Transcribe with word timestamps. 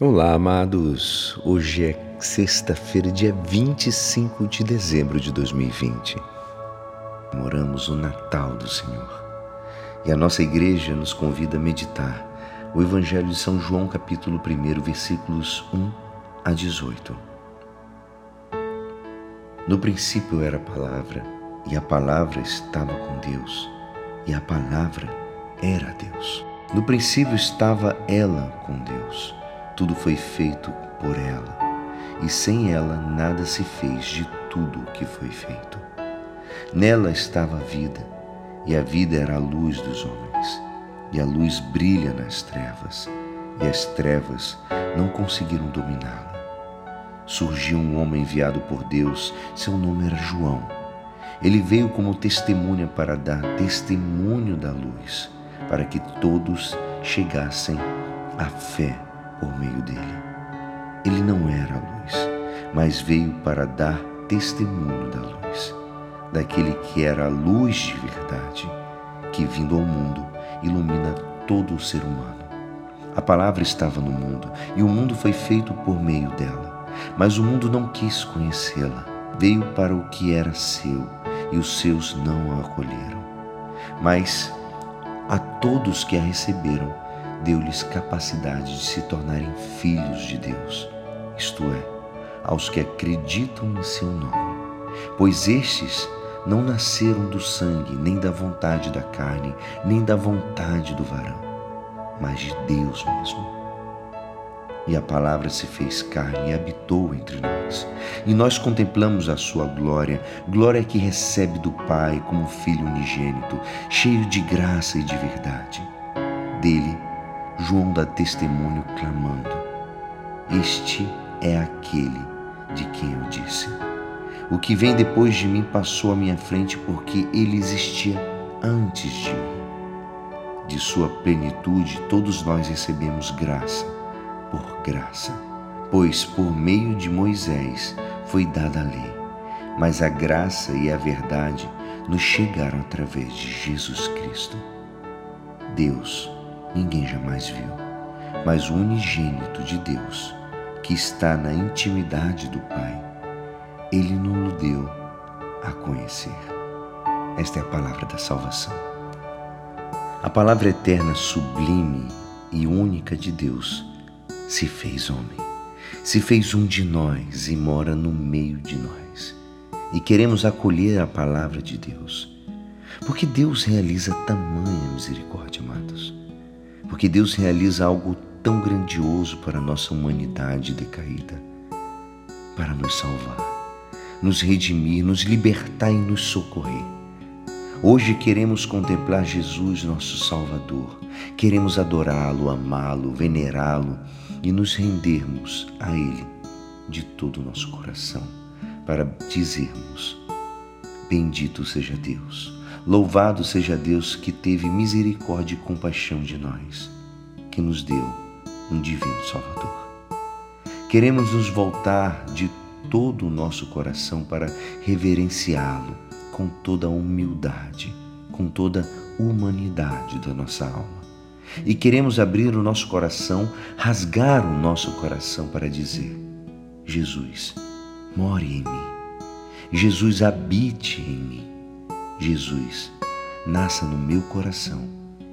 Olá, 0.00 0.32
amados. 0.32 1.38
Hoje 1.44 1.84
é 1.84 2.16
sexta-feira, 2.18 3.12
dia 3.12 3.34
25 3.44 4.48
de 4.48 4.64
dezembro 4.64 5.20
de 5.20 5.30
2020. 5.30 6.16
Moramos 7.34 7.90
o 7.90 7.94
Natal 7.94 8.56
do 8.56 8.66
Senhor. 8.66 9.22
E 10.06 10.10
a 10.10 10.16
nossa 10.16 10.42
igreja 10.42 10.94
nos 10.94 11.12
convida 11.12 11.58
a 11.58 11.60
meditar 11.60 12.72
o 12.74 12.80
Evangelho 12.80 13.28
de 13.28 13.34
São 13.34 13.60
João, 13.60 13.86
capítulo 13.86 14.40
1, 14.40 14.80
versículos 14.80 15.62
1 15.74 15.92
a 16.42 16.52
18. 16.52 17.14
No 19.68 19.78
princípio 19.78 20.40
era 20.40 20.56
a 20.56 20.60
palavra, 20.60 21.22
e 21.70 21.76
a 21.76 21.82
palavra 21.82 22.40
estava 22.40 22.94
com 22.94 23.18
Deus, 23.18 23.68
e 24.26 24.32
a 24.32 24.40
palavra 24.40 25.06
era 25.62 25.94
Deus. 25.98 26.42
No 26.72 26.82
princípio 26.82 27.34
estava 27.34 27.94
ela 28.08 28.48
com 28.64 28.78
Deus 28.78 29.41
tudo 29.76 29.94
foi 29.94 30.16
feito 30.16 30.70
por 31.00 31.16
ela, 31.18 31.58
e 32.22 32.28
sem 32.28 32.72
ela 32.72 32.96
nada 32.96 33.44
se 33.44 33.64
fez 33.64 34.04
de 34.04 34.24
tudo 34.50 34.80
o 34.80 34.92
que 34.92 35.04
foi 35.04 35.28
feito. 35.28 35.78
Nela 36.72 37.10
estava 37.10 37.56
a 37.56 37.60
vida, 37.60 38.00
e 38.66 38.76
a 38.76 38.82
vida 38.82 39.16
era 39.16 39.36
a 39.36 39.38
luz 39.38 39.80
dos 39.80 40.04
homens. 40.04 40.62
E 41.12 41.20
a 41.20 41.24
luz 41.24 41.60
brilha 41.60 42.12
nas 42.14 42.42
trevas, 42.42 43.08
e 43.60 43.66
as 43.66 43.84
trevas 43.84 44.58
não 44.96 45.08
conseguiram 45.08 45.66
dominá-la. 45.66 46.32
Surgiu 47.26 47.78
um 47.78 48.00
homem 48.00 48.22
enviado 48.22 48.60
por 48.60 48.84
Deus, 48.84 49.34
seu 49.54 49.76
nome 49.76 50.06
era 50.06 50.16
João. 50.16 50.66
Ele 51.42 51.60
veio 51.60 51.88
como 51.90 52.14
testemunha 52.14 52.86
para 52.86 53.16
dar 53.16 53.42
testemunho 53.56 54.56
da 54.56 54.70
luz, 54.70 55.30
para 55.68 55.84
que 55.84 56.00
todos 56.20 56.76
chegassem 57.02 57.78
à 58.38 58.46
fé 58.46 59.11
por 59.42 59.58
meio 59.58 59.82
dele. 59.82 60.22
Ele 61.04 61.20
não 61.20 61.48
era 61.48 61.74
a 61.74 61.78
luz, 61.78 62.14
mas 62.72 63.00
veio 63.00 63.32
para 63.44 63.66
dar 63.66 63.98
testemunho 64.28 65.10
da 65.10 65.18
luz, 65.18 65.74
daquele 66.32 66.74
que 66.74 67.04
era 67.04 67.26
a 67.26 67.28
luz 67.28 67.74
de 67.74 67.94
verdade, 67.94 68.70
que 69.32 69.44
vindo 69.44 69.74
ao 69.74 69.82
mundo 69.82 70.24
ilumina 70.62 71.12
todo 71.48 71.74
o 71.74 71.80
ser 71.80 72.04
humano. 72.04 72.40
A 73.16 73.20
palavra 73.20 73.64
estava 73.64 74.00
no 74.00 74.12
mundo 74.12 74.50
e 74.76 74.82
o 74.82 74.88
mundo 74.88 75.16
foi 75.16 75.32
feito 75.32 75.74
por 75.74 76.00
meio 76.00 76.30
dela, 76.30 76.86
mas 77.18 77.36
o 77.36 77.42
mundo 77.42 77.68
não 77.68 77.88
quis 77.88 78.22
conhecê-la. 78.22 79.06
Veio 79.38 79.62
para 79.72 79.94
o 79.94 80.08
que 80.08 80.32
era 80.32 80.54
seu 80.54 81.08
e 81.50 81.58
os 81.58 81.80
seus 81.80 82.14
não 82.18 82.52
a 82.52 82.60
acolheram. 82.60 83.20
Mas 84.00 84.52
a 85.28 85.38
todos 85.38 86.04
que 86.04 86.16
a 86.16 86.20
receberam, 86.20 87.01
deu-lhes 87.44 87.82
capacidade 87.84 88.78
de 88.78 88.84
se 88.84 89.02
tornarem 89.02 89.52
filhos 89.80 90.22
de 90.22 90.38
Deus, 90.38 90.88
isto 91.36 91.64
é, 91.64 91.82
aos 92.44 92.68
que 92.68 92.80
acreditam 92.80 93.72
em 93.72 93.82
seu 93.82 94.08
nome. 94.08 94.52
Pois 95.16 95.48
estes 95.48 96.08
não 96.46 96.62
nasceram 96.62 97.28
do 97.30 97.40
sangue, 97.40 97.94
nem 97.96 98.18
da 98.18 98.30
vontade 98.30 98.90
da 98.90 99.02
carne, 99.02 99.54
nem 99.84 100.04
da 100.04 100.16
vontade 100.16 100.94
do 100.94 101.04
varão, 101.04 101.40
mas 102.20 102.40
de 102.40 102.54
Deus 102.66 103.04
mesmo. 103.04 103.62
E 104.86 104.96
a 104.96 105.00
palavra 105.00 105.48
se 105.48 105.64
fez 105.64 106.02
carne 106.02 106.50
e 106.50 106.54
habitou 106.54 107.14
entre 107.14 107.40
nós. 107.40 107.86
E 108.26 108.34
nós 108.34 108.58
contemplamos 108.58 109.28
a 109.28 109.36
sua 109.36 109.64
glória, 109.66 110.20
glória 110.48 110.82
que 110.82 110.98
recebe 110.98 111.60
do 111.60 111.70
Pai 111.70 112.20
como 112.28 112.48
Filho 112.48 112.84
unigênito, 112.86 113.60
cheio 113.88 114.26
de 114.26 114.40
graça 114.40 114.98
e 114.98 115.04
de 115.04 115.16
verdade. 115.16 115.80
Dele, 116.60 116.98
João 117.58 117.92
dá 117.92 118.06
testemunho 118.06 118.84
clamando: 118.98 119.50
Este 120.50 121.08
é 121.40 121.58
aquele 121.58 122.20
de 122.74 122.84
quem 122.86 123.12
eu 123.12 123.22
disse. 123.28 123.68
O 124.50 124.58
que 124.58 124.74
vem 124.74 124.94
depois 124.94 125.34
de 125.34 125.46
mim 125.46 125.62
passou 125.62 126.12
à 126.12 126.16
minha 126.16 126.36
frente 126.36 126.76
porque 126.78 127.28
ele 127.32 127.56
existia 127.56 128.20
antes 128.62 129.10
de 129.10 129.30
mim. 129.30 129.62
De 130.66 130.78
sua 130.78 131.08
plenitude, 131.08 132.00
todos 132.08 132.42
nós 132.44 132.68
recebemos 132.68 133.30
graça 133.32 133.84
por 134.50 134.82
graça, 134.82 135.32
pois 135.90 136.24
por 136.24 136.54
meio 136.54 136.94
de 136.94 137.08
Moisés 137.08 137.96
foi 138.26 138.44
dada 138.46 138.80
a 138.80 138.84
lei, 138.84 139.12
mas 139.78 140.02
a 140.02 140.08
graça 140.08 140.72
e 140.72 140.92
a 140.92 140.96
verdade 140.96 141.68
nos 142.08 142.20
chegaram 142.20 142.80
através 142.80 143.32
de 143.32 143.50
Jesus 143.50 144.08
Cristo. 144.08 144.56
Deus 145.74 146.30
ninguém 146.74 147.06
jamais 147.06 147.48
viu, 147.48 147.68
mas 148.44 148.70
o 148.70 148.74
unigênito 148.74 149.62
de 149.62 149.78
Deus, 149.78 150.34
que 150.82 150.94
está 150.94 151.36
na 151.36 151.52
intimidade 151.52 152.48
do 152.48 152.58
Pai, 152.60 153.02
ele 153.92 154.14
nos 154.14 154.54
deu 154.54 154.88
a 155.62 155.72
conhecer. 155.72 156.34
Esta 157.36 157.60
é 157.60 157.62
a 157.62 157.66
palavra 157.66 158.06
da 158.06 158.18
salvação. 158.18 158.72
A 160.22 160.30
palavra 160.30 160.68
eterna, 160.68 161.14
sublime 161.14 162.08
e 162.50 162.66
única 162.66 163.16
de 163.16 163.32
Deus 163.32 163.84
se 164.48 164.66
fez 164.66 165.10
homem, 165.10 165.38
se 166.04 166.20
fez 166.20 166.54
um 166.54 166.66
de 166.66 166.84
nós 166.84 167.48
e 167.48 167.56
mora 167.56 167.96
no 167.96 168.12
meio 168.12 168.58
de 168.58 168.76
nós. 168.76 169.34
E 169.92 170.00
queremos 170.00 170.44
acolher 170.44 171.00
a 171.00 171.06
palavra 171.06 171.60
de 171.60 171.76
Deus, 171.76 172.30
porque 173.06 173.26
Deus 173.26 173.64
realiza 173.64 174.14
tamanha 174.26 174.90
misericórdia, 174.94 175.62
porque 176.92 177.08
Deus 177.08 177.32
realiza 177.32 177.86
algo 177.86 178.14
tão 178.42 178.60
grandioso 178.60 179.38
para 179.38 179.56
a 179.56 179.62
nossa 179.62 179.94
humanidade 179.94 180.74
decaída 180.74 181.42
para 182.54 182.74
nos 182.74 182.98
salvar, 182.98 183.38
nos 184.22 184.42
redimir, 184.42 185.02
nos 185.02 185.22
libertar 185.22 185.90
e 185.90 185.96
nos 185.96 186.20
socorrer. 186.20 186.84
Hoje 187.82 188.12
queremos 188.16 188.66
contemplar 188.66 189.24
Jesus, 189.24 189.84
nosso 189.84 190.22
Salvador. 190.22 191.00
Queremos 191.34 191.78
adorá-lo, 191.78 192.50
amá-lo, 192.50 193.14
venerá-lo 193.14 193.98
e 194.42 194.52
nos 194.52 194.74
rendermos 194.74 195.72
a 195.80 195.96
Ele 195.96 196.26
de 196.90 197.04
todo 197.04 197.40
o 197.40 197.42
nosso 197.42 197.70
coração 197.70 198.22
para 198.84 199.04
dizermos: 199.30 200.18
Bendito 201.08 201.64
seja 201.64 201.96
Deus 201.96 202.61
Louvado 202.84 203.44
seja 203.44 203.76
Deus 203.76 204.16
que 204.16 204.32
teve 204.32 204.68
misericórdia 204.68 205.54
e 205.54 205.58
compaixão 205.58 206.20
de 206.20 206.36
nós, 206.36 206.90
que 207.50 207.60
nos 207.60 207.80
deu 207.82 208.04
um 208.72 208.80
divino 208.80 209.24
Salvador. 209.24 209.88
Queremos 210.88 211.32
nos 211.32 211.48
voltar 211.48 212.24
de 212.34 212.50
todo 212.90 213.26
o 213.26 213.30
nosso 213.30 213.66
coração 213.66 214.24
para 214.24 214.52
reverenciá-lo 214.84 215.96
com 216.32 216.48
toda 216.48 216.88
a 216.88 216.90
humildade, 216.90 217.94
com 218.32 218.48
toda 218.48 218.80
a 218.80 219.22
humanidade 219.22 220.18
da 220.18 220.34
nossa 220.34 220.64
alma. 220.64 221.02
E 221.64 221.74
queremos 221.74 222.18
abrir 222.18 222.56
o 222.56 222.62
nosso 222.62 222.88
coração, 222.88 223.48
rasgar 223.76 224.44
o 224.44 224.58
nosso 224.58 224.90
coração 224.92 225.46
para 225.48 225.68
dizer: 225.68 226.18
Jesus, 226.84 227.54
more 228.16 228.44
em 228.44 228.64
mim. 228.64 228.92
Jesus, 229.72 230.20
habite 230.20 231.00
em 231.00 231.16
mim. 231.16 231.41
Jesus, 232.22 232.92
nasça 233.44 233.84
no 233.84 233.98
meu 233.98 234.22
coração 234.22 234.88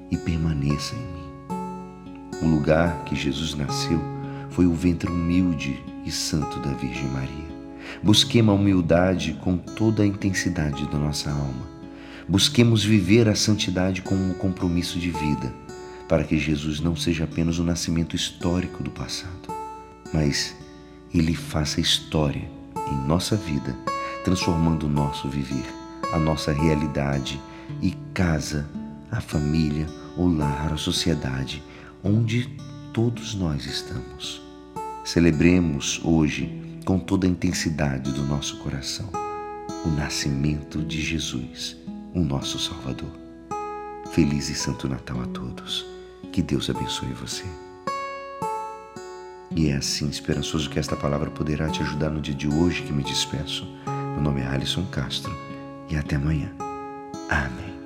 e 0.10 0.18
permaneça 0.18 0.96
em 0.96 0.98
mim. 0.98 2.42
O 2.42 2.48
lugar 2.48 3.04
que 3.04 3.16
Jesus 3.16 3.54
nasceu 3.54 4.02
foi 4.50 4.66
o 4.66 4.74
ventre 4.74 5.08
humilde 5.08 5.84
e 6.04 6.10
santo 6.12 6.60
da 6.60 6.72
Virgem 6.74 7.08
Maria. 7.10 7.60
Busquemos 8.02 8.52
a 8.52 8.60
humildade 8.60 9.38
com 9.40 9.56
toda 9.56 10.02
a 10.02 10.06
intensidade 10.06 10.88
da 10.88 10.98
nossa 10.98 11.30
alma. 11.30 11.70
Busquemos 12.28 12.84
viver 12.84 13.30
a 13.30 13.36
santidade 13.36 14.02
como 14.02 14.24
um 14.24 14.34
compromisso 14.34 14.98
de 14.98 15.12
vida, 15.12 15.54
para 16.08 16.24
que 16.24 16.40
Jesus 16.40 16.80
não 16.80 16.96
seja 16.96 17.26
apenas 17.26 17.60
o 17.60 17.64
nascimento 17.64 18.16
histórico 18.16 18.82
do 18.82 18.90
passado, 18.90 19.54
mas 20.12 20.56
ele 21.14 21.36
faça 21.36 21.80
história 21.80 22.50
em 22.92 23.08
nossa 23.08 23.36
vida, 23.36 23.76
transformando 24.24 24.88
o 24.88 24.90
nosso 24.90 25.30
viver 25.30 25.79
a 26.12 26.18
nossa 26.18 26.52
realidade 26.52 27.40
e 27.82 27.92
casa, 28.14 28.68
a 29.12 29.22
família, 29.22 29.88
o 30.18 30.28
lar, 30.28 30.74
a 30.74 30.78
sociedade, 30.78 31.64
onde 32.04 32.50
todos 32.94 33.36
nós 33.36 33.66
estamos. 33.66 34.42
Celebremos 35.06 36.02
hoje, 36.04 36.80
com 36.86 37.00
toda 37.00 37.28
a 37.28 37.30
intensidade 37.30 38.12
do 38.12 38.24
nosso 38.24 38.58
coração, 38.58 39.10
o 39.86 39.90
nascimento 39.90 40.82
de 40.84 41.02
Jesus, 41.02 41.78
o 42.14 42.20
nosso 42.20 42.60
Salvador. 42.60 43.12
Feliz 44.12 44.50
e 44.50 44.56
Santo 44.56 44.90
Natal 44.90 45.22
a 45.22 45.28
todos. 45.28 45.86
Que 46.32 46.42
Deus 46.42 46.70
abençoe 46.70 47.14
você. 47.14 47.44
E 49.56 49.70
é 49.70 49.76
assim, 49.76 50.10
esperançoso 50.10 50.70
que 50.70 50.80
esta 50.80 50.96
palavra 50.96 51.30
poderá 51.30 51.70
te 51.70 51.82
ajudar 51.82 52.10
no 52.10 52.22
dia 52.22 52.36
de 52.36 52.48
hoje 52.48 52.84
que 52.84 52.94
me 52.94 53.04
despeço. 53.04 53.68
Meu 54.14 54.22
nome 54.22 54.42
é 54.42 54.48
Alisson 54.48 54.86
Castro 54.88 55.49
e 55.90 55.98
até 55.98 56.16
amanhã. 56.16 56.52
Amém. 57.30 57.79